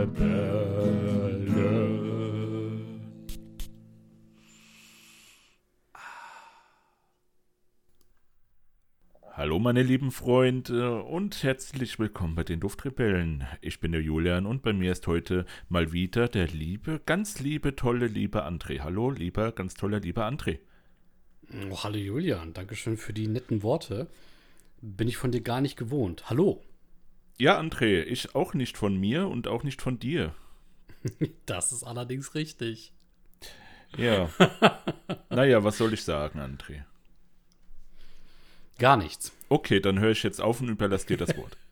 [0.00, 1.90] Duftrebellen.
[9.32, 13.46] Hallo meine lieben Freunde und herzlich willkommen bei den Duftrebellen.
[13.60, 17.76] Ich bin der Julian und bei mir ist heute mal wieder der liebe, ganz liebe,
[17.76, 18.80] tolle, liebe André.
[18.80, 20.60] Hallo, lieber, ganz toller, lieber André.
[21.70, 24.08] Oh, hallo Julian, Dankeschön für die netten Worte.
[24.82, 26.30] Bin ich von dir gar nicht gewohnt.
[26.30, 26.62] Hallo.
[27.40, 30.34] Ja, André, ich auch nicht von mir und auch nicht von dir.
[31.46, 32.92] Das ist allerdings richtig.
[33.96, 34.28] Ja.
[35.30, 36.82] naja, was soll ich sagen, André?
[38.78, 39.32] Gar nichts.
[39.48, 41.56] Okay, dann höre ich jetzt auf und überlasse dir das Wort.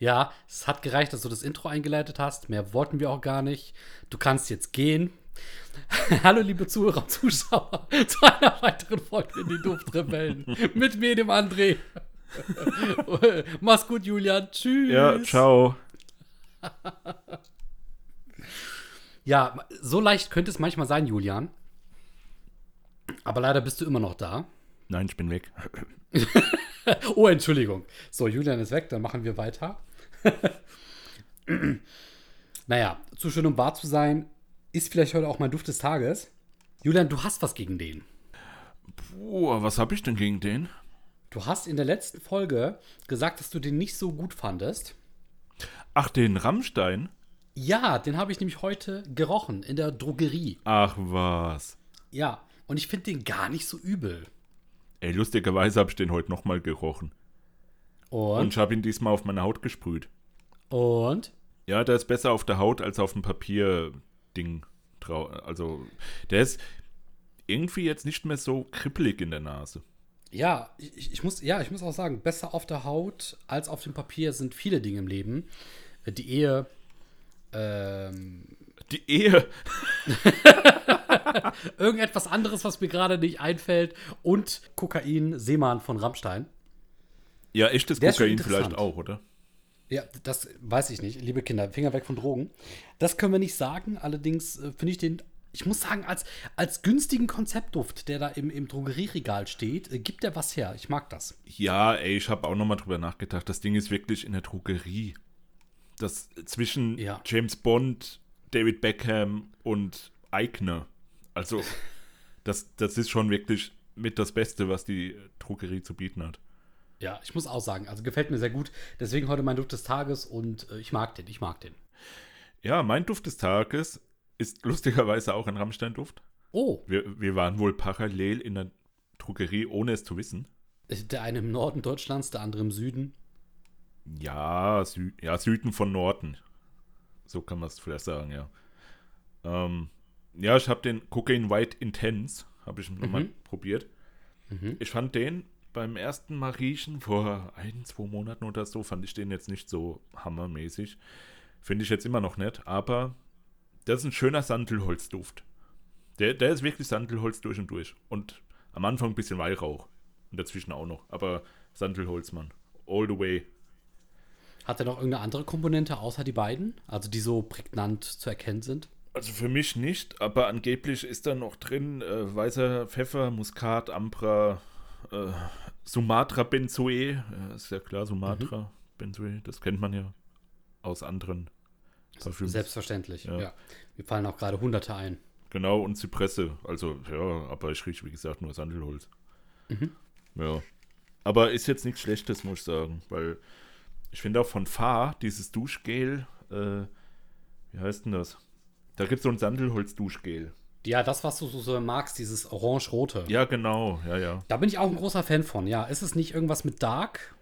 [0.00, 2.48] Ja, es hat gereicht, dass du das Intro eingeleitet hast.
[2.48, 3.74] Mehr wollten wir auch gar nicht.
[4.10, 5.12] Du kannst jetzt gehen.
[6.22, 10.44] Hallo, liebe Zuhörer und Zuschauer, zu einer weiteren Folge in die Duftrebellen.
[10.74, 11.78] Mit mir, dem André.
[13.60, 14.48] Mach's gut, Julian.
[14.50, 14.90] Tschüss.
[14.90, 15.76] Ja, ciao.
[19.24, 21.50] Ja, so leicht könnte es manchmal sein, Julian.
[23.24, 24.46] Aber leider bist du immer noch da.
[24.88, 25.52] Nein, ich bin weg.
[27.16, 27.84] Oh, Entschuldigung.
[28.10, 29.78] So, Julian ist weg, dann machen wir weiter.
[32.66, 34.26] naja, zu schön, um wahr zu sein,
[34.72, 36.30] ist vielleicht heute auch mein Duft des Tages.
[36.82, 38.04] Julian, du hast was gegen den.
[39.12, 40.68] Boah, was habe ich denn gegen den?
[41.30, 44.94] Du hast in der letzten Folge gesagt, dass du den nicht so gut fandest.
[45.94, 47.08] Ach, den Rammstein?
[47.54, 50.58] Ja, den habe ich nämlich heute gerochen in der Drogerie.
[50.64, 51.76] Ach was.
[52.10, 54.26] Ja, und ich finde den gar nicht so übel.
[55.00, 57.12] Ey, lustigerweise habe ich den heute nochmal gerochen.
[58.10, 58.48] Und Und?
[58.48, 60.08] ich habe ihn diesmal auf meine Haut gesprüht.
[60.70, 61.32] Und?
[61.66, 64.64] Ja, der ist besser auf der Haut als auf dem Papierding.
[65.44, 65.86] Also,
[66.30, 66.60] der ist
[67.46, 69.82] irgendwie jetzt nicht mehr so kribbelig in der Nase.
[70.30, 73.82] Ja, ich, ich muss, ja, ich muss auch sagen, besser auf der Haut als auf
[73.82, 75.48] dem Papier sind viele Dinge im Leben.
[76.04, 76.66] Äh, Die Ehe,
[77.52, 78.44] ähm,
[78.90, 79.46] Die Ehe.
[81.78, 86.46] irgendetwas anderes, was mir gerade nicht einfällt und Kokain, Seemann von Rammstein.
[87.52, 89.20] Ja, echtes Der Kokain vielleicht auch, oder?
[89.88, 91.20] Ja, das weiß ich nicht.
[91.22, 92.50] Liebe Kinder, Finger weg von Drogen.
[92.98, 93.96] Das können wir nicht sagen.
[93.96, 95.22] Allerdings äh, finde ich den,
[95.58, 96.24] ich muss sagen, als,
[96.54, 100.72] als günstigen Konzeptduft, der da im, im Drogerieregal steht, äh, gibt er was her.
[100.76, 101.36] Ich mag das.
[101.46, 103.48] Ja, ey, ich habe auch nochmal drüber nachgedacht.
[103.48, 105.14] Das Ding ist wirklich in der Drogerie.
[105.98, 107.20] Das zwischen Ja.
[107.26, 108.20] James Bond,
[108.52, 110.86] David Beckham und Eigner.
[111.34, 111.64] Also,
[112.44, 116.38] das, das ist schon wirklich mit das Beste, was die Drogerie zu bieten hat.
[117.00, 118.70] Ja, ich muss auch sagen, also gefällt mir sehr gut.
[119.00, 121.74] Deswegen heute mein Duft des Tages und äh, ich mag den, ich mag den.
[122.62, 124.00] Ja, mein Duft des Tages
[124.38, 126.22] ist lustigerweise auch ein Rammstein-Duft.
[126.52, 128.70] Oh, Wir, wir waren wohl parallel in der
[129.18, 130.46] Drogerie, ohne es zu wissen.
[130.88, 133.12] der eine im Norden Deutschlands, der andere im Süden.
[134.18, 136.36] Ja, Sü ja Süden von Norden.
[137.26, 138.48] So kann man es vielleicht sagen, ja.
[139.44, 139.90] Ähm,
[140.34, 143.32] ja, ich habe den Cocaine White Intense, habe ich nochmal Mhm.
[143.44, 143.86] probiert.
[144.78, 145.44] Ich fand den
[145.74, 149.68] beim ersten Mal riechen, vor ein, zwei Monaten oder so, fand ich den jetzt nicht
[149.68, 150.96] so hammermäßig.
[151.60, 153.14] Finde ich jetzt immer noch nicht, aber
[153.88, 155.44] das ist ein schöner Sandelholzduft.
[156.18, 157.94] Der, der ist wirklich Sandelholz durch und durch.
[158.08, 159.88] Und am Anfang ein bisschen Weihrauch.
[160.30, 161.06] Und dazwischen auch noch.
[161.08, 162.52] Aber Sandelholz, Mann.
[162.86, 163.46] All the way.
[164.64, 166.78] Hat er noch irgendeine andere Komponente außer die beiden?
[166.86, 168.90] Also die so prägnant zu erkennen sind?
[169.14, 174.60] Also für mich nicht, aber angeblich ist da noch drin äh, weißer Pfeffer, Muskat, Ambra,
[175.10, 175.32] äh,
[175.84, 177.12] Sumatra Benzoe.
[177.14, 180.12] Ja, ist ja klar, Sumatra Benzoe, das kennt man ja
[180.82, 181.48] aus anderen
[182.20, 182.52] Parfüms.
[182.52, 183.38] Selbstverständlich, Ja.
[183.40, 183.54] ja.
[183.96, 185.18] Mir fallen auch gerade Hunderte ein.
[185.50, 186.56] Genau, und Zypresse.
[186.64, 189.08] Also, ja, aber ich rieche, wie gesagt, nur Sandelholz.
[190.34, 190.62] Ja.
[191.24, 193.38] Aber ist jetzt nichts Schlechtes, muss ich sagen, weil
[194.12, 196.82] ich finde auch von Fa, dieses Duschgel, äh,
[197.72, 198.38] wie heißt denn das?
[198.96, 200.52] Da gibt es so ein Sandelholz-Duschgel.
[200.86, 203.24] Ja, das, was du so, so magst, dieses orange-rote.
[203.28, 204.44] Ja, genau, ja, ja.
[204.48, 205.84] Da bin ich auch ein großer Fan von, ja.
[205.84, 207.34] Ist es nicht irgendwas mit Dark?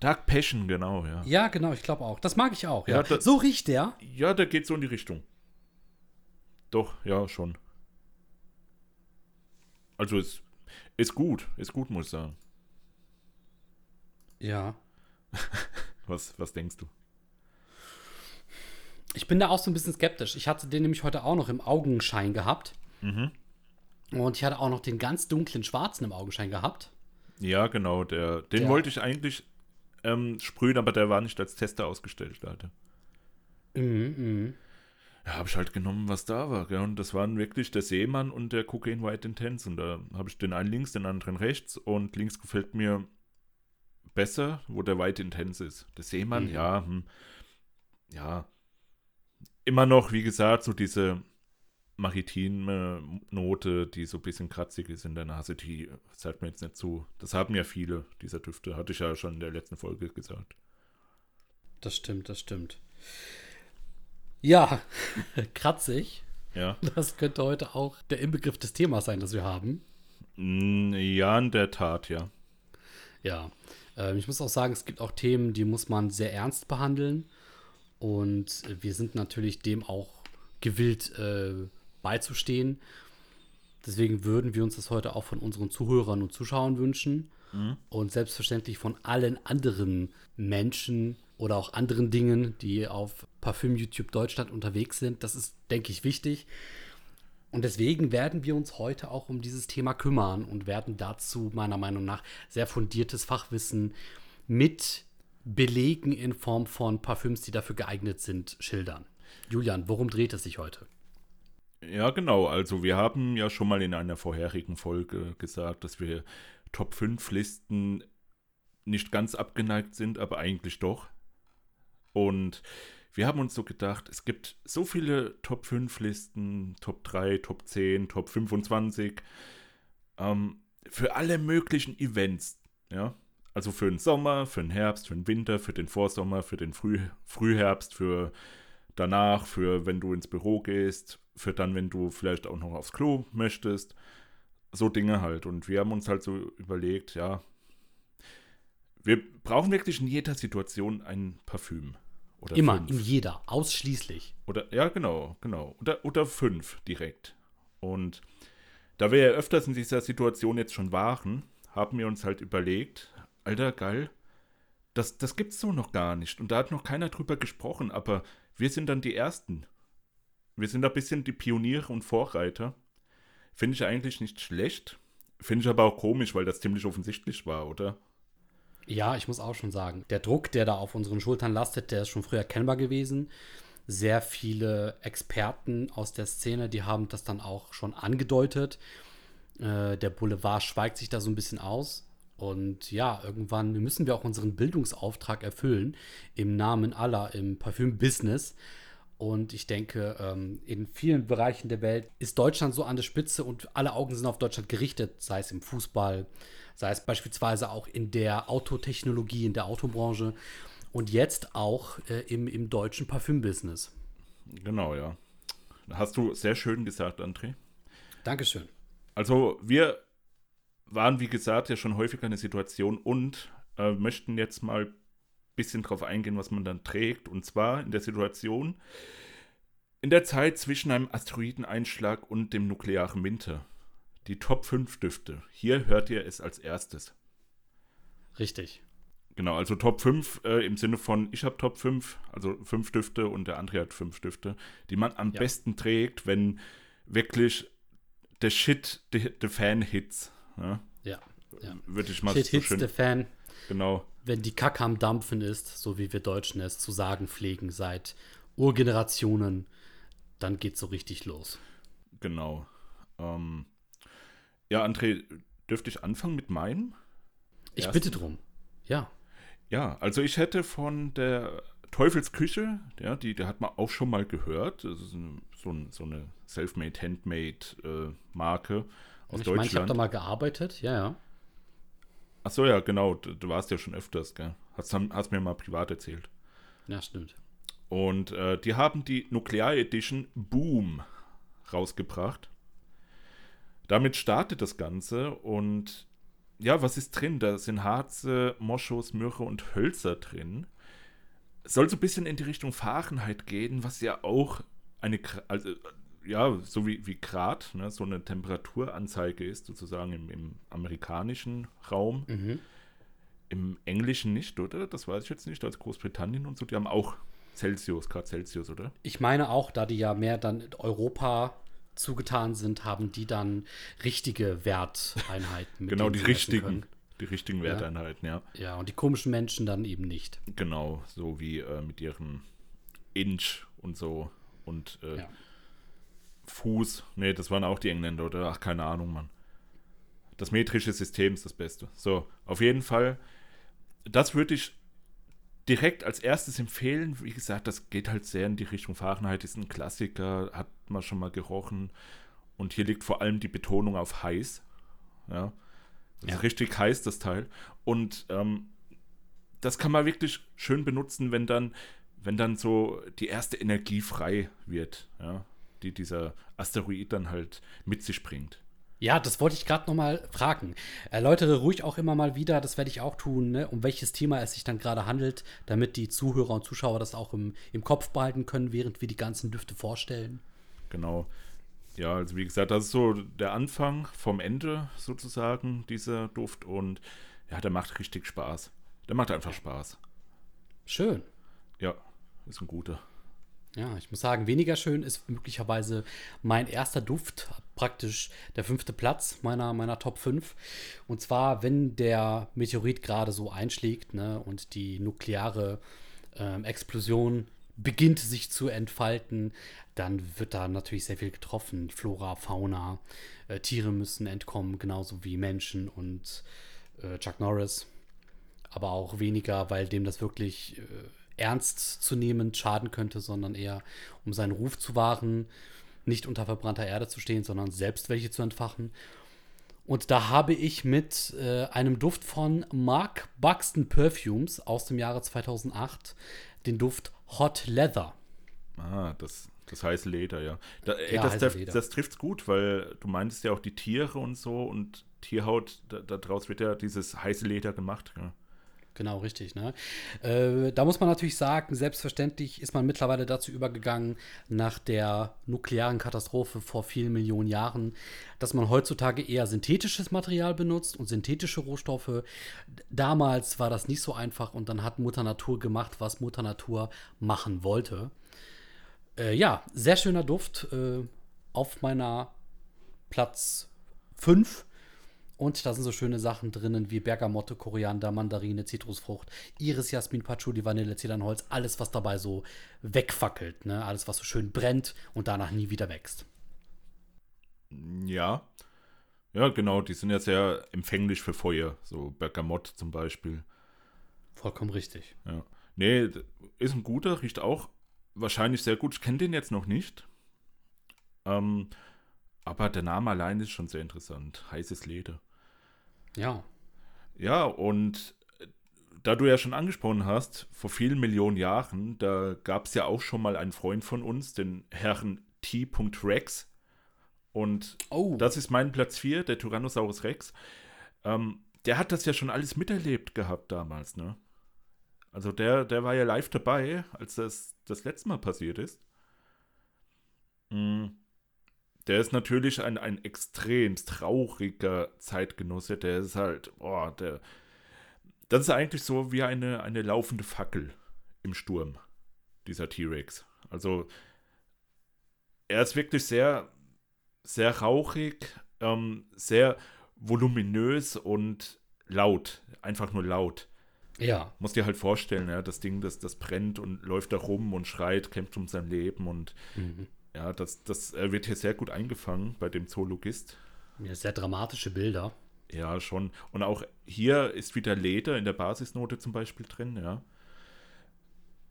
[0.00, 1.22] Dark Passion, genau, ja.
[1.26, 2.18] Ja, genau, ich glaube auch.
[2.20, 2.96] Das mag ich auch, ja.
[2.96, 3.94] Ja, da- so riecht der.
[4.00, 5.22] Ja, der geht so in die Richtung.
[6.70, 7.58] Doch, ja, schon.
[9.98, 10.42] Also ist,
[10.96, 12.36] ist gut, ist gut, muss ich sagen.
[14.38, 14.74] Ja.
[16.06, 16.86] Was, was denkst du?
[19.14, 20.34] Ich bin da auch so ein bisschen skeptisch.
[20.34, 22.72] Ich hatte den nämlich heute auch noch im Augenschein gehabt.
[23.00, 23.30] Mhm.
[24.12, 26.90] Und ich hatte auch noch den ganz dunklen schwarzen im Augenschein gehabt.
[27.38, 29.44] Ja, genau, der, den Der- wollte ich eigentlich
[30.04, 32.70] ähm, sprühen, aber der war nicht als Tester ausgestellt, Leute.
[33.74, 34.54] Mhm, mhm.
[35.26, 36.66] Ja, habe ich halt genommen, was da war.
[36.66, 36.78] Gell?
[36.80, 39.68] Und das waren wirklich der Seemann und der Cocaine White Intense.
[39.68, 41.76] Und da habe ich den einen links, den anderen rechts.
[41.76, 43.06] Und links gefällt mir
[44.14, 45.86] besser, wo der White Intense ist.
[45.96, 46.50] Der Seemann, Mhm.
[46.52, 47.04] ja, hm,
[48.12, 48.48] ja,
[49.64, 51.22] immer noch, wie gesagt, so diese
[52.00, 56.62] maritime Note, die so ein bisschen kratzig ist in der Nase, die sagt mir jetzt
[56.62, 57.06] nicht zu.
[57.18, 60.56] Das haben ja viele dieser Düfte, hatte ich ja schon in der letzten Folge gesagt.
[61.80, 62.78] Das stimmt, das stimmt.
[64.40, 64.80] Ja,
[65.54, 66.22] kratzig.
[66.54, 66.76] Ja.
[66.96, 69.82] Das könnte heute auch der Inbegriff des Themas sein, das wir haben.
[70.36, 72.30] Mm, ja, in der Tat, ja.
[73.22, 73.50] Ja.
[73.96, 77.28] Ähm, ich muss auch sagen, es gibt auch Themen, die muss man sehr ernst behandeln.
[77.98, 80.08] Und wir sind natürlich dem auch
[80.60, 81.68] gewillt äh,
[82.02, 82.80] beizustehen.
[83.86, 87.30] Deswegen würden wir uns das heute auch von unseren Zuhörern und Zuschauern wünschen.
[87.52, 87.76] Mhm.
[87.88, 94.50] Und selbstverständlich von allen anderen Menschen oder auch anderen Dingen, die auf Parfüm YouTube Deutschland
[94.50, 95.22] unterwegs sind.
[95.24, 96.46] Das ist, denke ich, wichtig.
[97.50, 101.78] Und deswegen werden wir uns heute auch um dieses Thema kümmern und werden dazu meiner
[101.78, 103.94] Meinung nach sehr fundiertes Fachwissen
[104.46, 105.04] mit
[105.44, 109.04] Belegen in Form von Parfüms, die dafür geeignet sind, schildern.
[109.48, 110.86] Julian, worum dreht es sich heute?
[111.82, 112.46] Ja, genau.
[112.46, 116.24] Also wir haben ja schon mal in einer vorherigen Folge gesagt, dass wir
[116.72, 118.04] Top 5 Listen
[118.84, 121.08] nicht ganz abgeneigt sind, aber eigentlich doch.
[122.12, 122.62] Und
[123.12, 127.66] wir haben uns so gedacht, es gibt so viele Top 5 Listen, Top 3, Top
[127.66, 129.22] 10, Top 25,
[130.18, 132.60] ähm, für alle möglichen Events,
[132.90, 133.14] ja.
[133.52, 136.72] Also für den Sommer, für den Herbst, für den Winter, für den Vorsommer, für den
[136.72, 138.32] Früh Frühherbst, für
[138.94, 142.92] danach, für wenn du ins Büro gehst, für dann, wenn du vielleicht auch noch aufs
[142.92, 143.94] Klo möchtest.
[144.72, 145.46] So Dinge halt.
[145.46, 147.42] Und wir haben uns halt so überlegt, ja,
[149.02, 151.96] wir brauchen wirklich in jeder Situation ein Parfüm.
[152.40, 152.90] Oder Immer, fünf.
[152.90, 154.34] in jeder, ausschließlich.
[154.46, 155.76] Oder, ja, genau, genau.
[155.80, 157.34] Oder, oder fünf direkt.
[157.80, 158.20] Und
[158.98, 163.12] da wir ja öfters in dieser Situation jetzt schon waren, haben wir uns halt überlegt,
[163.44, 164.10] Alter, geil,
[164.94, 166.40] das, das gibt's so noch gar nicht.
[166.40, 168.22] Und da hat noch keiner drüber gesprochen, aber
[168.56, 169.66] wir sind dann die Ersten.
[170.60, 172.74] Wir sind ein bisschen die Pioniere und Vorreiter.
[173.54, 174.98] Finde ich eigentlich nicht schlecht.
[175.40, 177.96] Finde ich aber auch komisch, weil das ziemlich offensichtlich war, oder?
[178.86, 182.02] Ja, ich muss auch schon sagen, der Druck, der da auf unseren Schultern lastet, der
[182.02, 183.30] ist schon früher erkennbar gewesen.
[183.86, 188.78] Sehr viele Experten aus der Szene, die haben das dann auch schon angedeutet.
[189.58, 192.06] Äh, der Boulevard schweigt sich da so ein bisschen aus.
[192.36, 195.96] Und ja, irgendwann müssen wir auch unseren Bildungsauftrag erfüllen
[196.34, 198.54] im Namen aller im Parfüm-Business.
[199.20, 203.44] Und ich denke, ähm, in vielen Bereichen der Welt ist Deutschland so an der Spitze
[203.44, 206.24] und alle Augen sind auf Deutschland gerichtet, sei es im Fußball,
[206.74, 210.32] sei es beispielsweise auch in der Autotechnologie, in der Autobranche
[210.90, 213.92] und jetzt auch äh, im, im deutschen Parfüm-Business.
[214.64, 215.18] Genau, ja.
[215.90, 217.52] Hast du sehr schön gesagt, André.
[218.24, 218.70] Dankeschön.
[219.14, 219.98] Also wir
[220.86, 224.94] waren, wie gesagt, ja schon häufiger eine Situation und äh, möchten jetzt mal
[225.56, 227.28] bisschen drauf eingehen, was man dann trägt.
[227.28, 228.80] Und zwar in der Situation,
[230.00, 233.66] in der Zeit zwischen einem Asteroideneinschlag und dem nuklearen Winter.
[234.26, 235.42] Die Top 5 Düfte.
[235.50, 237.14] Hier hört ihr es als erstes.
[238.38, 238.82] Richtig.
[239.36, 243.28] Genau, also Top 5 äh, im Sinne von, ich habe Top 5, also 5 Düfte
[243.28, 244.56] und der andere hat 5 Düfte,
[244.90, 245.40] die man am ja.
[245.40, 246.60] besten trägt, wenn
[247.06, 247.70] wirklich
[248.42, 251.20] der Shit, der Fan-Hits ja, ja.
[251.62, 251.76] ja.
[251.86, 253.26] Würde ich mal Shit so hits schön, the fan.
[253.68, 254.04] Genau.
[254.24, 258.14] Wenn die Kacke am Dampfen ist, so wie wir Deutschen es zu sagen pflegen, seit
[258.56, 259.66] Urgenerationen,
[260.38, 261.58] dann geht's so richtig los.
[262.20, 262.66] Genau.
[263.18, 263.66] Ähm,
[264.68, 265.24] ja, André,
[265.68, 266.94] dürfte ich anfangen mit meinem?
[267.74, 268.00] Ich ersten?
[268.00, 268.38] bitte drum.
[268.86, 269.10] Ja.
[269.70, 274.24] Ja, also ich hätte von der Teufelsküche, ja, die, die hat man auch schon mal
[274.24, 274.84] gehört.
[274.84, 278.84] Das ist eine, so, ein, so, eine Selfmade, Handmade äh, Marke
[279.28, 279.56] aus ich Deutschland.
[279.56, 281.16] Mein, ich habe da mal gearbeitet, ja, ja.
[282.42, 283.14] Ach so, ja, genau.
[283.14, 284.54] Du, du warst ja schon öfters, gell?
[284.74, 286.28] Hast, hast mir mal privat erzählt.
[286.86, 287.34] Ja, stimmt.
[287.88, 291.02] Und äh, die haben die Nuklear Edition Boom
[291.72, 292.48] rausgebracht.
[293.88, 296.06] Damit startet das Ganze und
[296.58, 297.38] ja, was ist drin?
[297.38, 300.66] Da sind Harze, Moschus, Myrrhe und Hölzer drin.
[301.64, 304.60] Soll so ein bisschen in die Richtung Fahrenheit gehen, was ja auch
[305.00, 305.18] eine,
[305.48, 305.70] also
[306.30, 312.24] ja, so wie, wie Grad, ne, so eine Temperaturanzeige ist, sozusagen im, im amerikanischen Raum.
[312.26, 312.58] Mhm.
[313.48, 314.86] Im Englischen nicht, oder?
[314.86, 317.16] Das weiß ich jetzt nicht, als Großbritannien und so, die haben auch
[317.56, 318.92] Celsius, Grad Celsius, oder?
[319.02, 321.54] Ich meine auch, da die ja mehr dann Europa
[321.96, 323.66] zugetan sind, haben die dann
[324.04, 325.88] richtige Werteinheiten.
[325.88, 326.86] genau, die richtigen,
[327.20, 328.42] die richtigen Werteinheiten, ja.
[328.54, 328.60] ja.
[328.60, 330.40] Ja, und die komischen Menschen dann eben nicht.
[330.54, 332.42] Genau, so wie äh, mit ihrem
[333.14, 334.30] Inch und so
[334.64, 335.28] und äh, ja.
[336.50, 337.04] Fuß.
[337.16, 338.50] Nee, das waren auch die Engländer, oder?
[338.50, 339.30] Ach, keine Ahnung, Mann.
[340.36, 341.88] Das metrische System ist das Beste.
[341.94, 343.18] So, auf jeden Fall,
[344.04, 344.74] das würde ich
[345.68, 349.56] direkt als erstes empfehlen, wie gesagt, das geht halt sehr in die Richtung Fahrenheit, ist
[349.56, 351.90] ein Klassiker, hat man schon mal gerochen.
[352.56, 354.62] Und hier liegt vor allem die Betonung auf heiß.
[355.28, 355.52] Ja.
[356.20, 356.36] Das ja.
[356.36, 357.48] ist richtig heiß, das Teil.
[357.84, 358.68] Und ähm,
[359.60, 361.74] das kann man wirklich schön benutzen, wenn dann,
[362.22, 365.44] wenn dann so die erste Energie frei wird, ja,
[365.82, 368.60] die dieser Asteroid dann halt mit sich bringt.
[369.00, 370.74] Ja, das wollte ich gerade noch mal fragen.
[371.10, 374.42] Erläutere ruhig auch immer mal wieder, das werde ich auch tun, ne, um welches Thema
[374.42, 378.10] es sich dann gerade handelt, damit die Zuhörer und Zuschauer das auch im, im Kopf
[378.10, 380.40] behalten können, während wir die ganzen Düfte vorstellen.
[380.90, 381.26] Genau.
[381.96, 386.66] Ja, also wie gesagt, das ist so der Anfang vom Ende sozusagen, dieser Duft.
[386.66, 387.00] Und
[387.50, 388.70] ja, der macht richtig Spaß.
[389.08, 389.98] Der macht einfach Spaß.
[390.84, 391.22] Schön.
[391.78, 391.94] Ja,
[392.46, 393.00] ist ein guter.
[393.76, 396.02] Ja, ich muss sagen, weniger schön ist möglicherweise
[396.42, 400.56] mein erster Duft, praktisch der fünfte Platz meiner, meiner Top 5.
[401.06, 405.78] Und zwar, wenn der Meteorit gerade so einschlägt ne, und die nukleare
[406.36, 407.46] äh, Explosion
[407.76, 409.52] beginnt sich zu entfalten,
[409.94, 411.90] dann wird da natürlich sehr viel getroffen.
[411.90, 412.98] Flora, Fauna,
[413.46, 416.42] äh, Tiere müssen entkommen, genauso wie Menschen und
[417.02, 417.86] äh, Chuck Norris.
[418.70, 420.82] Aber auch weniger, weil dem das wirklich äh,
[421.40, 423.82] ernst zu nehmen schaden könnte, sondern eher
[424.24, 425.46] um seinen Ruf zu wahren,
[426.04, 428.90] nicht unter verbrannter Erde zu stehen, sondern selbst welche zu entfachen.
[429.86, 435.20] Und da habe ich mit äh, einem Duft von Mark Buxton Perfumes aus dem Jahre
[435.22, 436.14] 2008
[436.66, 438.14] den Duft Hot Leather.
[438.76, 440.58] Ah, das, das heiße Leder, ja.
[440.84, 444.18] Da, ey, ja, das, das, das trifft gut, weil du meintest ja auch die Tiere
[444.18, 448.14] und so und Tierhaut, daraus da wird ja dieses heiße Leder gemacht.
[448.16, 448.32] Ja.
[448.94, 449.54] Genau, richtig.
[449.54, 449.72] Ne?
[450.22, 454.16] Äh, da muss man natürlich sagen, selbstverständlich ist man mittlerweile dazu übergegangen,
[454.48, 457.94] nach der nuklearen Katastrophe vor vielen Millionen Jahren,
[458.38, 462.24] dass man heutzutage eher synthetisches Material benutzt und synthetische Rohstoffe.
[462.90, 466.90] Damals war das nicht so einfach und dann hat Mutter Natur gemacht, was Mutter Natur
[467.20, 468.10] machen wollte.
[469.16, 471.06] Äh, ja, sehr schöner Duft äh,
[471.52, 472.32] auf meiner
[473.08, 473.68] Platz
[474.16, 474.64] 5
[475.40, 480.66] und da sind so schöne Sachen drinnen wie Bergamotte, Koriander, Mandarine, Zitrusfrucht, Iris, Jasmin, Patchouli,
[480.66, 481.46] Vanille, Zedernholz.
[481.48, 482.42] Alles, was dabei so
[482.82, 483.64] wegfackelt.
[483.64, 483.82] Ne?
[483.82, 486.26] Alles, was so schön brennt und danach nie wieder wächst.
[488.04, 488.46] Ja.
[489.32, 489.80] Ja, genau.
[489.80, 491.78] Die sind ja sehr empfänglich für Feuer.
[491.84, 493.42] So Bergamott zum Beispiel.
[494.34, 495.16] Vollkommen richtig.
[495.24, 495.42] Ja.
[495.74, 496.10] Nee,
[496.58, 497.70] ist ein guter, riecht auch
[498.14, 498.92] wahrscheinlich sehr gut.
[498.92, 500.06] Ich kenne den jetzt noch nicht.
[501.24, 501.70] Ähm,
[502.44, 504.44] aber der Name allein ist schon sehr interessant.
[504.50, 505.18] Heißes Leder.
[506.16, 506.44] Ja.
[507.16, 508.46] Ja, und äh,
[509.02, 513.00] da du ja schon angesprochen hast, vor vielen Millionen Jahren, da gab es ja auch
[513.00, 515.68] schon mal einen Freund von uns, den Herrn T.
[516.02, 516.50] Rex.
[517.32, 518.16] Und oh.
[518.16, 520.32] das ist mein Platz 4, der Tyrannosaurus Rex.
[521.04, 524.16] Ähm, der hat das ja schon alles miterlebt gehabt damals, ne?
[525.12, 528.80] Also der, der war ja live dabei, als das das letzte Mal passiert ist.
[530.50, 530.99] Mhm.
[531.90, 535.76] Der ist natürlich ein, ein extremst trauriger Zeitgenosse.
[535.76, 537.20] Der ist halt, boah, der.
[538.28, 540.72] Das ist eigentlich so wie eine, eine laufende Fackel
[541.24, 541.78] im Sturm,
[542.46, 543.26] dieser T-Rex.
[543.48, 543.88] Also,
[545.48, 546.52] er ist wirklich sehr,
[547.24, 548.24] sehr rauchig,
[548.60, 549.56] ähm, sehr
[549.96, 552.40] voluminös und laut.
[552.62, 553.48] Einfach nur laut.
[553.98, 554.32] Ja.
[554.38, 557.66] Muss dir halt vorstellen, ja, das Ding, das, das brennt und läuft da rum und
[557.66, 559.88] schreit, kämpft um sein Leben und mhm.
[560.14, 563.36] Ja, das, das wird hier sehr gut eingefangen bei dem Zoologist.
[563.78, 565.14] Ja, sehr dramatische Bilder.
[565.52, 566.10] Ja, schon.
[566.32, 570.02] Und auch hier ist wieder Leder in der Basisnote zum Beispiel drin, ja.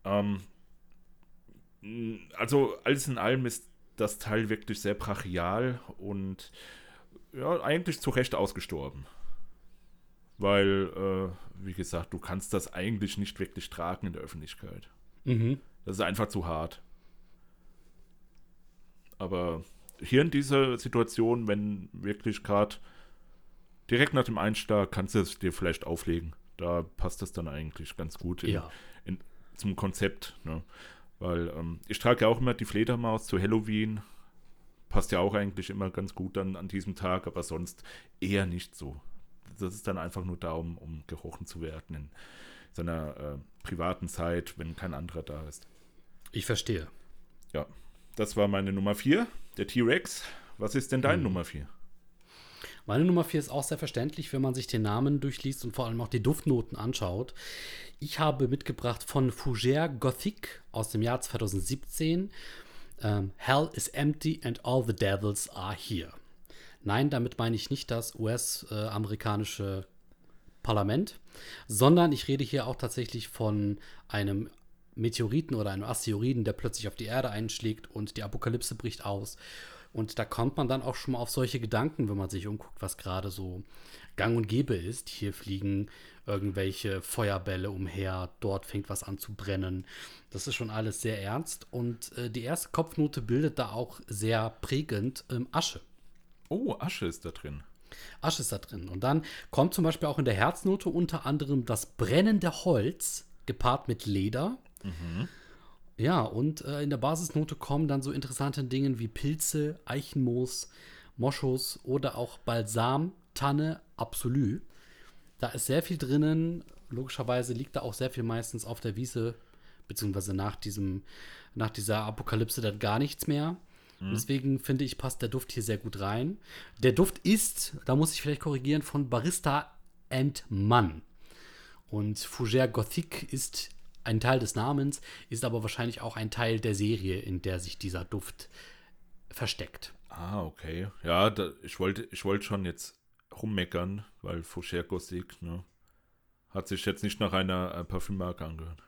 [0.04, 0.42] Ähm,
[2.38, 6.52] also alles in allem ist das Teil wirklich sehr brachial und
[7.34, 9.06] ja, eigentlich zu Recht ausgestorben.
[10.38, 14.90] Weil, äh, wie gesagt, du kannst das eigentlich nicht wirklich tragen in der Öffentlichkeit.
[15.26, 15.60] Mhm.
[15.86, 16.82] Das ist einfach zu hart.
[19.20, 19.64] Aber
[20.02, 22.78] hier in dieser Situation, wenn wirklich gerade
[23.90, 26.34] direkt nach dem Einschlag kannst du es dir vielleicht auflegen.
[26.58, 28.70] Da passt es dann eigentlich ganz gut in, ja.
[29.06, 29.20] in,
[29.56, 30.40] zum Konzept.
[30.44, 30.64] Ne?
[31.20, 34.02] Weil ähm, ich trage ja auch immer die Fledermaus zu Halloween.
[34.90, 37.84] Passt ja auch eigentlich immer ganz gut dann an diesem Tag, aber sonst
[38.20, 39.00] eher nicht so.
[39.60, 42.10] Das ist dann einfach nur da, um, um gerochen zu werden in
[42.72, 45.68] seiner äh, privaten Zeit, wenn kein anderer da ist.
[46.32, 46.88] Ich verstehe.
[47.54, 47.66] Ja.
[48.20, 50.24] Das war meine Nummer 4, der T-Rex.
[50.58, 51.24] Was ist denn deine hm.
[51.24, 51.70] Nummer 4?
[52.86, 55.86] Meine Nummer 4 ist auch sehr verständlich, wenn man sich den Namen durchliest und vor
[55.86, 57.34] allem auch die Duftnoten anschaut.
[58.02, 62.30] Ich habe mitgebracht von Fougère Gothic aus dem Jahr 2017.
[63.02, 66.12] Ähm, Hell is empty and all the devils are here.
[66.84, 69.88] Nein, damit meine ich nicht das US-amerikanische
[70.62, 71.22] Parlament,
[71.70, 74.50] sondern ich rede hier auch tatsächlich von einem
[75.00, 79.38] Meteoriten oder einem Asteroiden, der plötzlich auf die Erde einschlägt und die Apokalypse bricht aus.
[79.92, 82.82] Und da kommt man dann auch schon mal auf solche Gedanken, wenn man sich umguckt,
[82.82, 83.64] was gerade so
[84.18, 85.10] gang und gäbe ist.
[85.10, 85.90] Hier fliegen
[86.28, 89.86] irgendwelche Feuerbälle umher, dort fängt was an zu brennen.
[90.30, 91.66] Das ist schon alles sehr ernst.
[91.72, 95.82] Und äh, die erste Kopfnote bildet da auch sehr prägend ähm, Asche.
[96.50, 97.64] Oh, Asche ist da drin.
[98.22, 98.90] Asche ist da drin.
[98.90, 103.88] Und dann kommt zum Beispiel auch in der Herznote unter anderem das brennende Holz gepaart
[103.88, 104.60] mit Leder.
[104.84, 105.28] Mhm.
[105.98, 110.70] Ja, und äh, in der Basisnote kommen dann so interessante Dinge wie Pilze, Eichenmoos,
[111.18, 114.62] Moschus oder auch Balsam, Tanne, Absolut.
[115.40, 116.64] Da ist sehr viel drinnen.
[116.90, 119.36] Logischerweise liegt da auch sehr viel meistens auf der Wiese,
[119.88, 121.04] beziehungsweise nach diesem,
[121.56, 123.58] nach dieser Apokalypse dann gar nichts mehr.
[124.00, 124.12] Mhm.
[124.14, 126.38] Deswegen finde ich, passt der Duft hier sehr gut rein.
[126.80, 129.72] Der Duft ist, da muss ich vielleicht korrigieren, von Barista
[130.10, 131.02] and Mann.
[131.90, 133.70] Und Fougère Gothique ist
[134.04, 137.78] ein Teil des Namens, ist aber wahrscheinlich auch ein Teil der Serie, in der sich
[137.78, 138.50] dieser Duft
[139.30, 139.94] versteckt.
[140.10, 140.88] Ah, okay.
[141.04, 143.00] Ja, da, ich wollte ich wollt schon jetzt
[143.42, 145.64] rummeckern, weil Fougère Gothique, ne,
[146.50, 148.82] hat sich jetzt nicht nach einer äh, Parfümmarke angehört.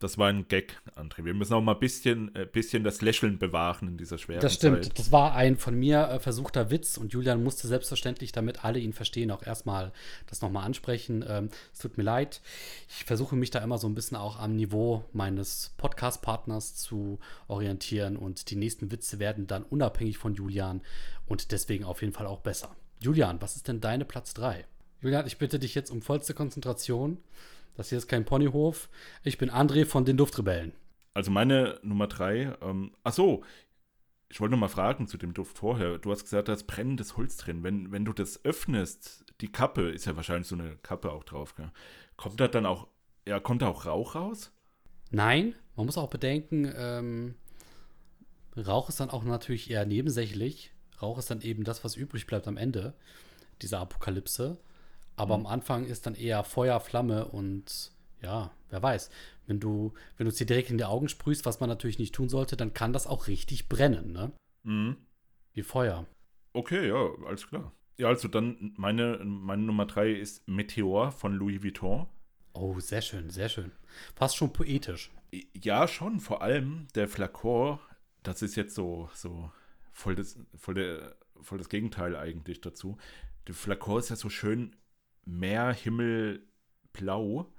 [0.00, 1.26] Das war ein Gag, André.
[1.26, 4.54] Wir müssen auch mal ein bisschen, äh, bisschen das Lächeln bewahren in dieser schweren Das
[4.54, 4.84] stimmt.
[4.84, 4.98] Zeit.
[4.98, 8.94] Das war ein von mir äh, versuchter Witz und Julian musste selbstverständlich, damit alle ihn
[8.94, 9.92] verstehen, auch erstmal
[10.26, 11.22] das nochmal ansprechen.
[11.28, 12.40] Ähm, es tut mir leid.
[12.88, 18.16] Ich versuche mich da immer so ein bisschen auch am Niveau meines Podcast-Partners zu orientieren
[18.16, 20.80] und die nächsten Witze werden dann unabhängig von Julian
[21.26, 22.74] und deswegen auf jeden Fall auch besser.
[23.02, 24.64] Julian, was ist denn deine Platz 3?
[25.02, 27.18] Julian, ich bitte dich jetzt um vollste Konzentration.
[27.74, 28.88] Das hier ist kein Ponyhof.
[29.22, 30.72] Ich bin André von den Duftrebellen.
[31.14, 33.42] Also meine Nummer 3, ähm, ach so,
[34.28, 35.98] ich wollte noch mal fragen zu dem Duft vorher.
[35.98, 37.64] Du hast gesagt, da ist brennendes Holz drin.
[37.64, 41.56] Wenn, wenn du das öffnest, die Kappe, ist ja wahrscheinlich so eine Kappe auch drauf,
[41.56, 41.70] gell?
[42.16, 42.86] kommt da dann auch,
[43.26, 44.52] ja, kommt da auch Rauch raus?
[45.10, 47.34] Nein, man muss auch bedenken, ähm,
[48.56, 50.72] Rauch ist dann auch natürlich eher nebensächlich.
[51.00, 52.94] Rauch ist dann eben das, was übrig bleibt am Ende
[53.62, 54.58] dieser Apokalypse.
[55.20, 55.44] Aber mhm.
[55.44, 59.10] am Anfang ist dann eher Feuer, Flamme und ja, wer weiß.
[59.46, 62.14] Wenn du, wenn du es dir direkt in die Augen sprühst, was man natürlich nicht
[62.14, 64.32] tun sollte, dann kann das auch richtig brennen, ne?
[64.62, 64.96] Mhm.
[65.52, 66.06] Wie Feuer.
[66.54, 67.70] Okay, ja, alles klar.
[67.98, 72.06] Ja, also dann meine, meine Nummer drei ist Meteor von Louis Vuitton.
[72.54, 73.72] Oh, sehr schön, sehr schön.
[74.14, 75.10] Fast schon poetisch.
[75.52, 76.20] Ja, schon.
[76.20, 77.78] Vor allem der Flakor,
[78.22, 79.52] das ist jetzt so, so
[79.92, 82.96] voll das, voll, der, voll das Gegenteil eigentlich dazu.
[83.46, 84.74] Der Flakor ist ja so schön
[85.24, 86.46] Meer, Himmel,
[86.92, 87.52] Blau.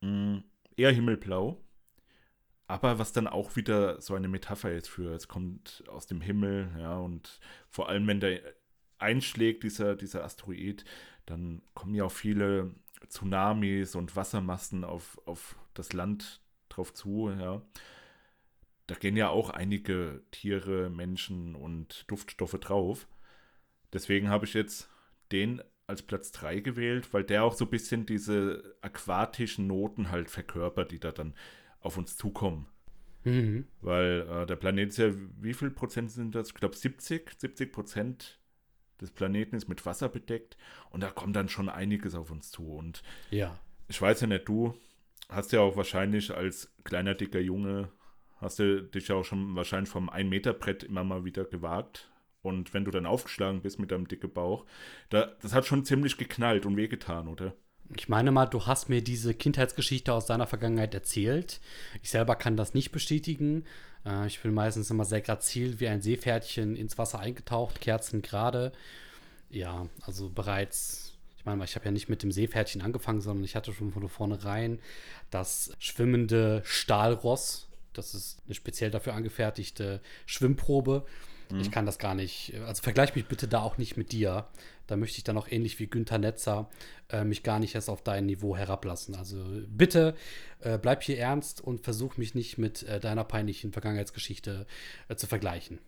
[0.00, 0.38] Mm,
[0.76, 1.60] eher Himmelblau.
[2.66, 6.70] Aber was dann auch wieder so eine Metapher ist für, es kommt aus dem Himmel,
[6.78, 8.40] ja, und vor allem, wenn der
[8.98, 10.84] einschlägt, dieser, dieser Asteroid,
[11.26, 12.74] dann kommen ja auch viele
[13.08, 17.62] Tsunamis und Wassermassen auf, auf das Land drauf zu, ja
[18.86, 23.08] da gehen ja auch einige Tiere, Menschen und Duftstoffe drauf.
[23.92, 24.90] Deswegen habe ich jetzt
[25.32, 30.30] den als Platz 3 gewählt, weil der auch so ein bisschen diese aquatischen Noten halt
[30.30, 31.34] verkörpert, die da dann
[31.80, 32.66] auf uns zukommen.
[33.24, 33.66] Mhm.
[33.80, 36.48] Weil äh, der Planet ist ja, wie viel Prozent sind das?
[36.48, 38.40] Ich glaube 70, 70 Prozent
[39.00, 40.56] des Planeten ist mit Wasser bedeckt
[40.90, 42.66] und da kommt dann schon einiges auf uns zu.
[42.74, 43.58] Und ja.
[43.88, 44.74] ich weiß ja nicht, du
[45.28, 47.90] hast ja auch wahrscheinlich als kleiner, dicker Junge
[48.36, 52.10] hast du dich ja auch schon wahrscheinlich vom 1-Meter-Brett immer mal wieder gewagt.
[52.44, 54.64] Und wenn du dann aufgeschlagen bist mit deinem dicken Bauch,
[55.08, 57.54] da, das hat schon ziemlich geknallt und wehgetan, oder?
[57.96, 61.60] Ich meine mal, du hast mir diese Kindheitsgeschichte aus deiner Vergangenheit erzählt.
[62.02, 63.64] Ich selber kann das nicht bestätigen.
[64.06, 68.72] Äh, ich bin meistens immer sehr grazil wie ein Seepferdchen ins Wasser eingetaucht, Kerzen gerade.
[69.50, 73.44] Ja, also bereits, ich meine mal, ich habe ja nicht mit dem Seepferdchen angefangen, sondern
[73.44, 74.80] ich hatte schon von vornherein
[75.30, 81.06] das schwimmende Stahlross das ist eine speziell dafür angefertigte Schwimmprobe.
[81.54, 81.60] Mhm.
[81.60, 82.54] Ich kann das gar nicht.
[82.66, 84.46] Also vergleich mich bitte da auch nicht mit dir.
[84.86, 86.68] Da möchte ich dann auch ähnlich wie Günther Netzer
[87.08, 89.14] äh, mich gar nicht erst auf dein Niveau herablassen.
[89.14, 90.16] Also bitte
[90.60, 94.66] äh, bleib hier ernst und versuch mich nicht mit äh, deiner peinlichen Vergangenheitsgeschichte
[95.08, 95.78] äh, zu vergleichen.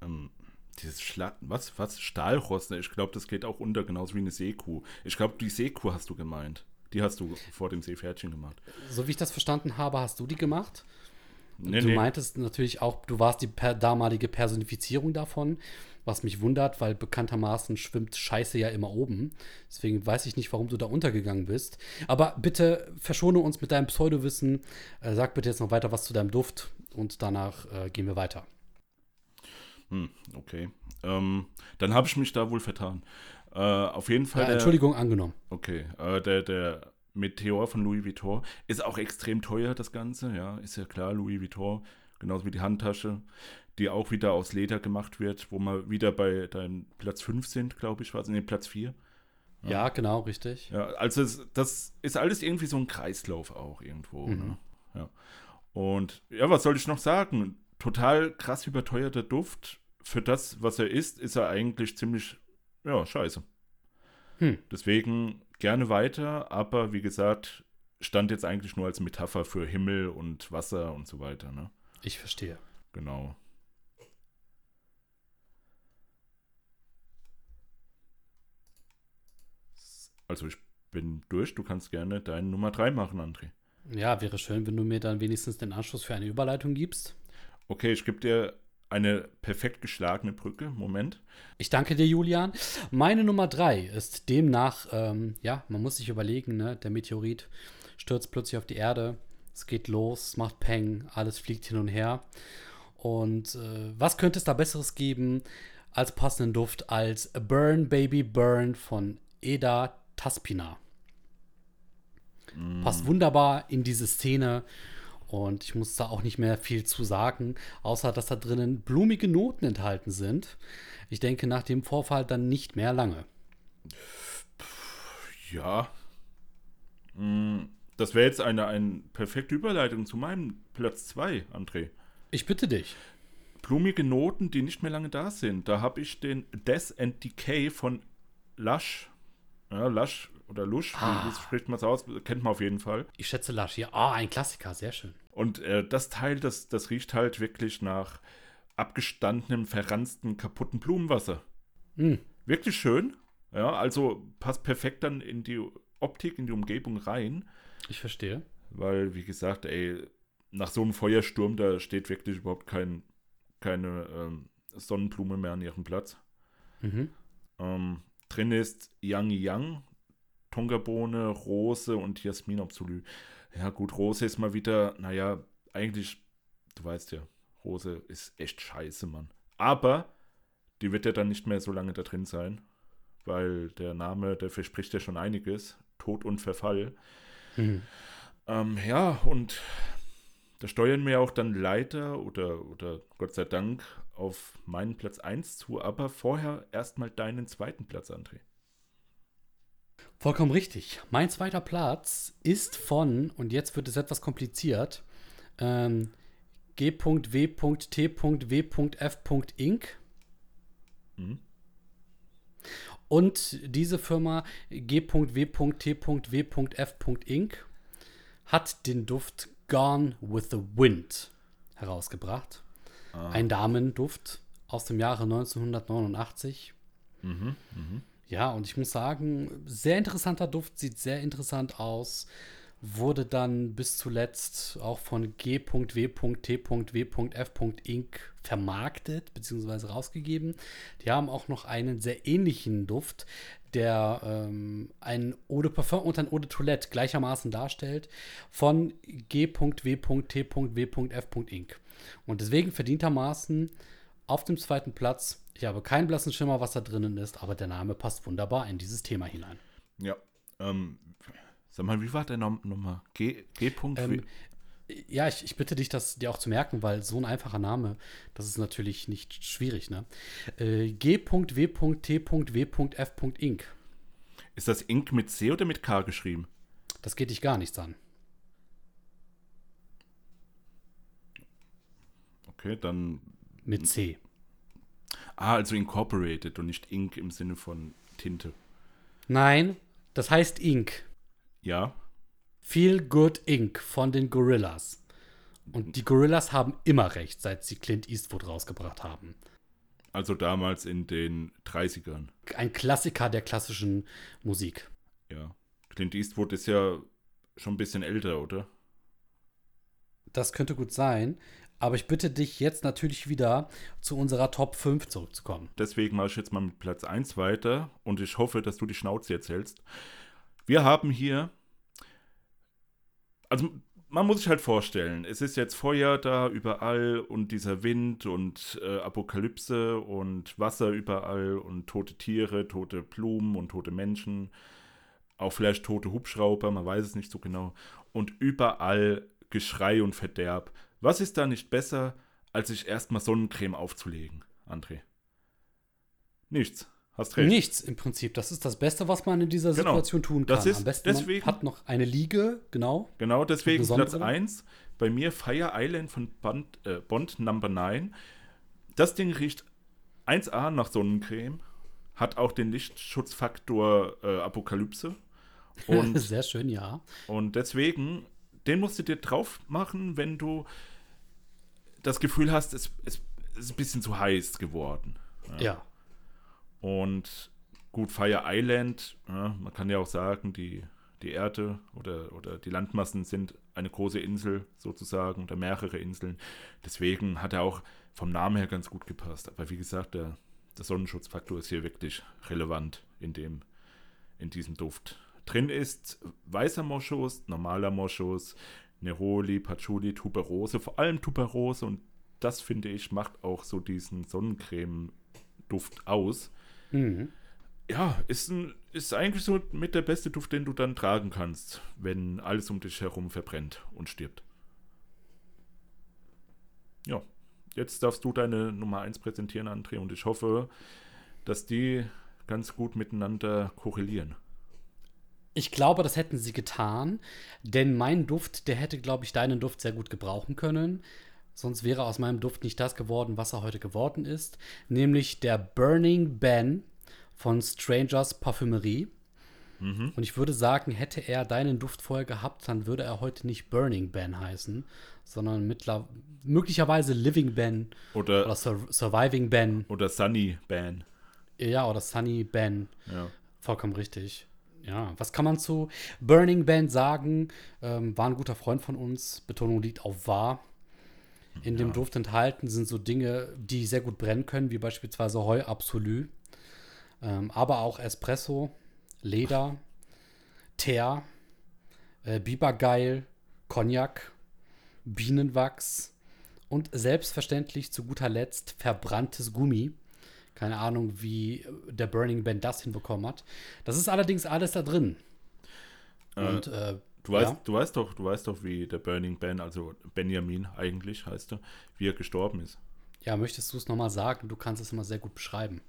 [0.00, 0.30] Ähm,
[0.78, 2.00] dieses Schla was, was?
[2.00, 2.78] Stahlrost, ne?
[2.78, 4.82] Ich glaube, das geht auch unter, genauso wie eine Seekuh.
[5.04, 6.64] Ich glaube, die Seekuh hast du gemeint.
[6.94, 8.60] Die hast du vor dem Seepferdchen gemacht.
[8.90, 10.84] So wie ich das verstanden habe, hast du die gemacht.
[11.58, 11.94] Nee, du nee.
[11.94, 15.58] meintest natürlich auch, du warst die per damalige Personifizierung davon,
[16.04, 19.32] was mich wundert, weil bekanntermaßen schwimmt Scheiße ja immer oben.
[19.68, 21.78] Deswegen weiß ich nicht, warum du da untergegangen bist.
[22.08, 24.60] Aber bitte verschone uns mit deinem Pseudowissen.
[25.00, 28.16] Äh, sag bitte jetzt noch weiter was zu deinem Duft und danach äh, gehen wir
[28.16, 28.44] weiter.
[29.90, 30.70] Hm, okay.
[31.02, 31.46] Ähm,
[31.78, 33.02] dann habe ich mich da wohl vertan.
[33.54, 34.42] Äh, auf jeden Fall.
[34.42, 35.34] Ja, der, Entschuldigung, angenommen.
[35.50, 40.58] Okay, äh, der, der Meteor von Louis Vuitton ist auch extrem teuer, das Ganze, ja,
[40.58, 41.84] ist ja klar, Louis Vuitton,
[42.18, 43.20] genauso wie die Handtasche,
[43.78, 47.78] die auch wieder aus Leder gemacht wird, wo wir wieder bei deinem Platz 5 sind,
[47.78, 48.94] glaube ich, war es, nee, Platz 4.
[49.64, 50.70] Ja, ja, genau, richtig.
[50.70, 54.26] Ja, also es, das ist alles irgendwie so ein Kreislauf auch irgendwo.
[54.26, 54.38] Mhm.
[54.38, 54.58] Ne?
[54.94, 55.10] Ja.
[55.72, 57.56] Und ja, was soll ich noch sagen?
[57.78, 59.80] Total krass überteuerter Duft.
[60.02, 62.36] Für das, was er ist, ist er eigentlich ziemlich,
[62.84, 63.42] ja, scheiße.
[64.38, 64.58] Hm.
[64.70, 67.62] Deswegen gerne weiter, aber wie gesagt,
[68.00, 71.52] stand jetzt eigentlich nur als Metapher für Himmel und Wasser und so weiter.
[71.52, 71.70] Ne?
[72.02, 72.58] Ich verstehe.
[72.92, 73.36] Genau.
[80.26, 80.56] Also ich
[80.90, 83.50] bin durch, du kannst gerne deine Nummer 3 machen, André.
[83.88, 87.14] Ja, wäre schön, wenn du mir dann wenigstens den Anschluss für eine Überleitung gibst.
[87.68, 88.54] Okay, ich gebe dir
[88.92, 90.70] eine perfekt geschlagene Brücke.
[90.70, 91.20] Moment.
[91.58, 92.52] Ich danke dir, Julian.
[92.90, 96.76] Meine Nummer drei ist demnach, ähm, ja, man muss sich überlegen, ne?
[96.76, 97.48] der Meteorit
[97.96, 99.16] stürzt plötzlich auf die Erde,
[99.54, 102.22] es geht los, macht Peng, alles fliegt hin und her.
[102.96, 105.42] Und äh, was könnte es da Besseres geben
[105.90, 110.78] als passenden Duft als Burn Baby Burn von Eda Taspina?
[112.54, 112.82] Mm.
[112.82, 114.62] Passt wunderbar in diese Szene
[115.32, 119.28] und ich muss da auch nicht mehr viel zu sagen, außer dass da drinnen blumige
[119.28, 120.58] Noten enthalten sind.
[121.08, 123.24] Ich denke nach dem Vorfall dann nicht mehr lange.
[125.50, 125.88] Ja.
[127.16, 131.88] Hm, das wäre jetzt eine, eine perfekte Überleitung zu meinem Platz 2, André.
[132.30, 132.94] Ich bitte dich.
[133.62, 135.66] Blumige Noten, die nicht mehr lange da sind.
[135.66, 138.02] Da habe ich den Death and Decay von
[138.58, 139.08] Lush.
[139.70, 141.24] Ja, Lush oder Lush, ah.
[141.26, 142.04] wie spricht man es aus?
[142.24, 143.06] Kennt man auf jeden Fall.
[143.16, 143.88] Ich schätze Lush, ja.
[143.92, 145.14] Ah, oh, ein Klassiker, sehr schön.
[145.32, 148.20] Und äh, das Teil, das, das riecht halt wirklich nach
[148.76, 151.42] abgestandenem, verranzten, kaputten Blumenwasser.
[151.96, 152.14] Mm.
[152.46, 153.16] Wirklich schön.
[153.52, 155.60] Ja, also passt perfekt dann in die
[156.00, 157.48] Optik, in die Umgebung rein.
[157.88, 158.42] Ich verstehe.
[158.70, 160.06] Weil, wie gesagt, ey,
[160.50, 163.02] nach so einem Feuersturm, da steht wirklich überhaupt kein,
[163.60, 166.16] keine ähm, Sonnenblume mehr an ihrem Platz.
[166.80, 167.10] Mhm.
[167.58, 169.82] Ähm, drin ist Yang Yang,
[170.50, 173.00] Tongabohne, Rose und Jasmin Absolu.
[173.56, 175.38] Ja, gut, Rose ist mal wieder, naja,
[175.72, 176.22] eigentlich,
[176.74, 177.20] du weißt ja,
[177.64, 179.30] Rose ist echt scheiße, Mann.
[179.56, 180.12] Aber
[180.80, 182.60] die wird ja dann nicht mehr so lange da drin sein,
[183.24, 185.76] weil der Name, der verspricht ja schon einiges.
[185.98, 186.92] Tod und Verfall.
[187.56, 187.82] Mhm.
[188.48, 189.60] Ähm, ja, und
[190.58, 193.84] da steuern wir auch dann leider oder, oder Gott sei Dank
[194.14, 198.40] auf meinen Platz 1 zu, aber vorher erstmal deinen zweiten Platz, André.
[200.22, 201.00] Vollkommen richtig.
[201.10, 205.02] Mein zweiter Platz ist von, und jetzt wird es etwas kompliziert,
[205.58, 206.12] ähm,
[206.76, 207.08] G.W.T.W.F.Inc.
[211.16, 211.40] Mhm.
[213.08, 215.66] Und diese Firma G.W.T.W.F.Inc.
[218.46, 221.32] hat den Duft Gone with the Wind
[221.74, 222.62] herausgebracht.
[223.12, 223.30] Ah.
[223.30, 226.74] Ein Damenduft aus dem Jahre 1989.
[227.22, 228.02] Mhm, mh.
[228.28, 232.26] Ja, und ich muss sagen, sehr interessanter Duft, sieht sehr interessant aus.
[232.80, 236.10] Wurde dann bis zuletzt auch von G.W.T.W.F.Inc.
[238.42, 239.86] vermarktet bzw.
[239.86, 240.56] rausgegeben.
[241.04, 243.26] Die haben auch noch einen sehr ähnlichen Duft,
[243.74, 248.08] der ähm, ein Eau de Parfum und ein Eau de Toilette gleichermaßen darstellt,
[248.50, 248.92] von
[249.28, 249.90] G.W.T.W.F.Inc.
[252.26, 253.70] Und deswegen verdientermaßen
[254.26, 257.66] auf dem zweiten Platz ich habe keinen blassen Schimmer, was da drinnen ist, aber der
[257.68, 259.58] Name passt wunderbar in dieses Thema hinein.
[259.98, 260.16] Ja.
[260.58, 260.98] Ähm,
[261.70, 263.00] sag mal, wie war der Name?
[263.14, 263.44] G.
[263.54, 263.72] G.
[263.96, 264.24] Ähm,
[265.06, 267.96] ja, ich, ich, bitte dich, das dir auch zu merken, weil so ein einfacher Name,
[268.34, 270.04] das ist natürlich nicht schwierig, ne?
[270.56, 271.64] Äh, G.W.T.W.F.Inc.
[274.54, 275.12] Ist das Inc.
[275.12, 276.46] mit C oder mit K geschrieben?
[277.02, 277.94] Das geht dich gar nichts an.
[282.48, 283.20] Okay, dann.
[283.64, 284.18] Mit C.
[285.36, 288.52] Ah, also Incorporated und nicht Ink im Sinne von Tinte.
[289.28, 289.76] Nein,
[290.14, 291.04] das heißt Ink.
[291.62, 291.94] Ja.
[292.60, 295.02] Feel Good Ink von den Gorillas.
[295.72, 299.34] Und die Gorillas haben immer recht, seit sie Clint Eastwood rausgebracht haben.
[300.12, 302.28] Also damals in den 30ern.
[302.54, 304.06] Ein Klassiker der klassischen
[304.42, 304.90] Musik.
[305.30, 305.54] Ja.
[305.88, 306.98] Clint Eastwood ist ja
[307.56, 308.66] schon ein bisschen älter, oder?
[310.32, 311.38] Das könnte gut sein.
[311.82, 313.68] Aber ich bitte dich jetzt natürlich wieder
[314.00, 315.68] zu unserer Top 5 zurückzukommen.
[315.78, 318.94] Deswegen mache ich jetzt mal mit Platz 1 weiter und ich hoffe, dass du die
[318.94, 319.82] Schnauze jetzt hältst.
[320.64, 321.50] Wir haben hier,
[323.48, 323.70] also
[324.08, 328.80] man muss sich halt vorstellen, es ist jetzt Feuer da überall und dieser Wind und
[328.80, 334.52] äh, Apokalypse und Wasser überall und tote Tiere, tote Blumen und tote Menschen,
[335.36, 337.74] auch vielleicht tote Hubschrauber, man weiß es nicht so genau.
[338.12, 340.70] Und überall Geschrei und Verderb.
[341.02, 342.14] Was ist da nicht besser,
[342.52, 345.00] als sich erstmal Sonnencreme aufzulegen, André?
[346.48, 346.88] Nichts.
[347.14, 347.48] Hast recht.
[347.48, 348.34] Nichts im Prinzip.
[348.34, 349.96] Das ist das Beste, was man in dieser genau.
[349.96, 350.56] Situation tun kann.
[350.56, 353.10] Das ist, Am besten deswegen, man hat noch eine Liege, genau.
[353.18, 354.64] Genau, deswegen Platz 1
[354.96, 358.14] bei mir Fire Island von Bond, äh, Bond Number 9.
[358.94, 359.64] Das Ding riecht
[360.26, 361.60] 1A nach Sonnencreme,
[362.14, 365.16] hat auch den Lichtschutzfaktor äh, Apokalypse.
[365.88, 367.00] Und, Sehr schön, ja.
[367.26, 368.24] Und deswegen,
[368.66, 370.64] den musst du dir drauf machen, wenn du
[372.02, 373.22] das Gefühl hast, es, es
[373.56, 375.16] ist ein bisschen zu heiß geworden.
[375.58, 375.64] ja.
[375.64, 375.82] ja.
[376.80, 377.52] Und
[377.92, 380.82] gut, Fire Island, ja, man kann ja auch sagen, die,
[381.22, 386.38] die Erde oder, oder die Landmassen sind eine große Insel sozusagen oder mehrere Inseln.
[386.84, 389.48] Deswegen hat er auch vom Namen her ganz gut gepasst.
[389.48, 390.36] Aber wie gesagt, der,
[390.76, 393.60] der Sonnenschutzfaktor ist hier wirklich relevant in, dem,
[394.38, 395.18] in diesem Duft.
[395.46, 398.54] Drin ist weißer Moschus, normaler Moschus,
[399.02, 402.00] Neroli, Patchouli, Tuberose, vor allem Tuberose und
[402.40, 406.52] das finde ich macht auch so diesen Sonnencreme-Duft aus.
[406.90, 407.28] Mhm.
[407.90, 411.82] Ja, ist, ein, ist eigentlich so mit der beste Duft, den du dann tragen kannst,
[411.96, 414.42] wenn alles um dich herum verbrennt und stirbt.
[417.06, 417.22] Ja,
[417.74, 420.68] jetzt darfst du deine Nummer 1 präsentieren, André, und ich hoffe,
[421.44, 422.04] dass die
[422.46, 424.36] ganz gut miteinander korrelieren.
[425.54, 427.20] Ich glaube, das hätten sie getan,
[427.62, 431.02] denn mein Duft, der hätte, glaube ich, deinen Duft sehr gut gebrauchen können.
[431.54, 434.56] Sonst wäre aus meinem Duft nicht das geworden, was er heute geworden ist,
[434.88, 436.82] nämlich der Burning Ben
[437.34, 439.08] von Strangers Parfümerie.
[439.78, 440.12] Mhm.
[440.16, 443.68] Und ich würde sagen, hätte er deinen Duft vorher gehabt, dann würde er heute nicht
[443.68, 444.84] Burning Ben heißen,
[445.24, 446.08] sondern mittler
[446.44, 449.84] möglicherweise Living Ben oder, oder Sur Surviving Ben.
[449.88, 451.04] Oder Sunny Ben.
[451.58, 452.88] Ja, oder Sunny Ben.
[453.06, 453.28] Ja.
[453.60, 454.46] Vollkommen richtig.
[454.84, 455.88] Ja, was kann man zu
[456.20, 457.48] Burning Ben sagen?
[457.80, 459.40] Ähm, war ein guter Freund von uns.
[459.40, 460.60] Betonung liegt auf wahr.
[461.62, 461.78] In ja.
[461.78, 466.24] dem Duft enthalten sind so Dinge, die sehr gut brennen können, wie beispielsweise Heu Absolu,
[467.20, 468.70] ähm, aber auch Espresso,
[469.20, 469.76] Leder,
[470.76, 471.22] Teer,
[472.24, 473.26] äh, Bibergeil,
[473.68, 474.32] Cognac,
[475.04, 476.14] Bienenwachs
[476.68, 479.92] und selbstverständlich zu guter Letzt verbranntes Gummi.
[480.54, 483.44] Keine Ahnung, wie der Burning Band das hinbekommen hat.
[483.84, 485.16] Das ist allerdings alles da drin.
[486.36, 487.60] Äh, und äh, Du weißt, ja.
[487.64, 491.60] du weißt doch, du weißt doch, wie der Burning Ben, also Benjamin eigentlich heißt er,
[491.96, 492.78] wie er gestorben ist.
[493.20, 494.48] Ja, möchtest du es nochmal sagen?
[494.48, 495.80] Du kannst es immer sehr gut beschreiben.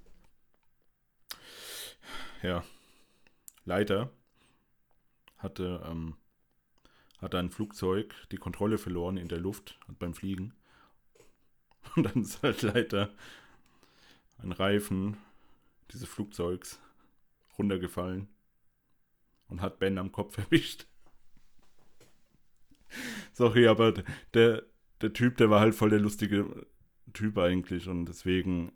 [2.44, 2.64] Ja.
[3.66, 4.12] Leider
[5.38, 6.18] hatte, ähm,
[7.20, 10.54] hatte ein Flugzeug die Kontrolle verloren in der Luft beim Fliegen.
[11.96, 13.10] Und dann ist halt leider
[14.44, 15.18] ein Reifen
[15.92, 16.80] dieses Flugzeugs
[17.58, 18.28] runtergefallen
[19.48, 20.88] und hat Ben am Kopf erwischt.
[23.34, 23.94] Sorry, aber
[24.34, 24.64] der,
[25.02, 26.68] der Typ, der war halt voll der lustige
[27.14, 28.72] Typ eigentlich und deswegen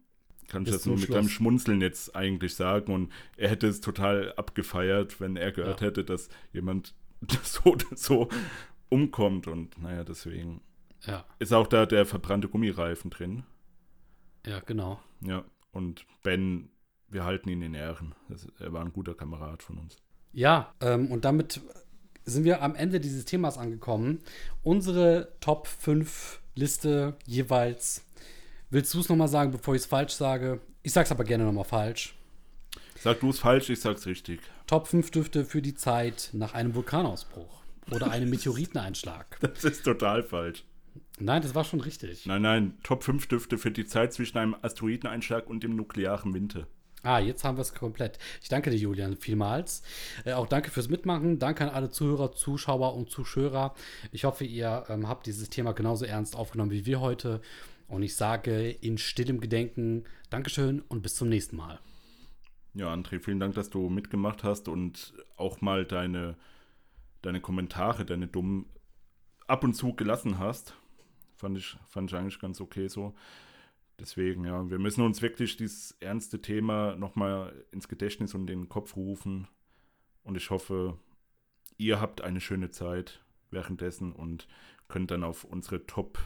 [0.48, 4.34] kann ich das nur mit einem Schmunzeln jetzt eigentlich sagen und er hätte es total
[4.34, 5.88] abgefeiert, wenn er gehört ja.
[5.88, 6.96] hätte, dass jemand
[7.44, 8.30] so, so
[8.90, 10.62] umkommt und naja, deswegen
[11.02, 11.26] ja.
[11.40, 13.44] ist auch da der verbrannte Gummireifen drin.
[14.46, 15.02] Ja, genau.
[15.22, 16.70] Ja, und Ben,
[17.10, 18.16] wir halten ihn in Ehren.
[18.30, 19.98] Das, er war ein guter Kamerad von uns.
[20.34, 21.62] Ja, ähm, und damit
[22.26, 24.20] sind wir am Ende dieses Themas angekommen.
[24.64, 28.04] Unsere Top 5 Liste jeweils.
[28.70, 30.60] Willst du es nochmal sagen, bevor ich es falsch sage?
[30.84, 32.16] Ich sag's aber gerne nochmal falsch.
[33.00, 34.42] Sag du es falsch, ich sag's richtig.
[34.66, 39.40] Top 5 Düfte für die Zeit nach einem Vulkanausbruch oder einem Meteoriteneinschlag.
[39.40, 40.66] Das ist total falsch.
[41.20, 42.26] Nein, das war schon richtig.
[42.26, 46.68] Nein, nein, Top 5 Düfte für die Zeit zwischen einem Asteroideneinschlag und dem nuklearen Winter.
[47.04, 48.20] Ah, jetzt haben wir es komplett.
[48.42, 49.82] Ich danke dir, Julian, vielmals.
[50.26, 51.40] Äh, auch danke fürs Mitmachen.
[51.40, 53.76] Danke an alle Zuhörer, Zuschauer und Zuschauer.
[54.12, 57.42] Ich hoffe, ihr ähm, habt dieses Thema genauso ernst aufgenommen wie wir heute.
[57.88, 61.80] Und ich sage in stillem Gedenken Dankeschön und bis zum nächsten Mal.
[62.74, 66.36] Ja, André, vielen Dank, dass du mitgemacht hast und auch mal deine,
[67.22, 68.66] deine Kommentare, deine dummen
[69.48, 70.76] ab und zu gelassen hast.
[71.38, 73.14] Fand ich, fand ich eigentlich ganz okay so.
[74.00, 78.70] Deswegen, ja, wir müssen uns wirklich dieses ernste Thema nochmal ins Gedächtnis und in den
[78.70, 79.48] Kopf rufen.
[80.24, 81.00] Und ich hoffe,
[81.78, 84.48] ihr habt eine schöne Zeit währenddessen und
[84.88, 86.20] könnt dann auf unsere Top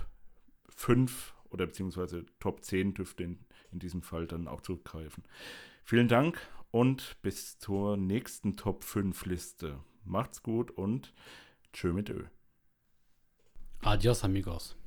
[0.69, 3.39] 5 oder beziehungsweise Top 10 Düfte in,
[3.71, 5.23] in diesem Fall dann auch zurückgreifen.
[5.83, 6.39] Vielen Dank
[6.71, 9.79] und bis zur nächsten Top 5 Liste.
[10.03, 11.13] Macht's gut und
[11.73, 12.25] tschö mit Ö.
[13.81, 14.80] Adios, amigos.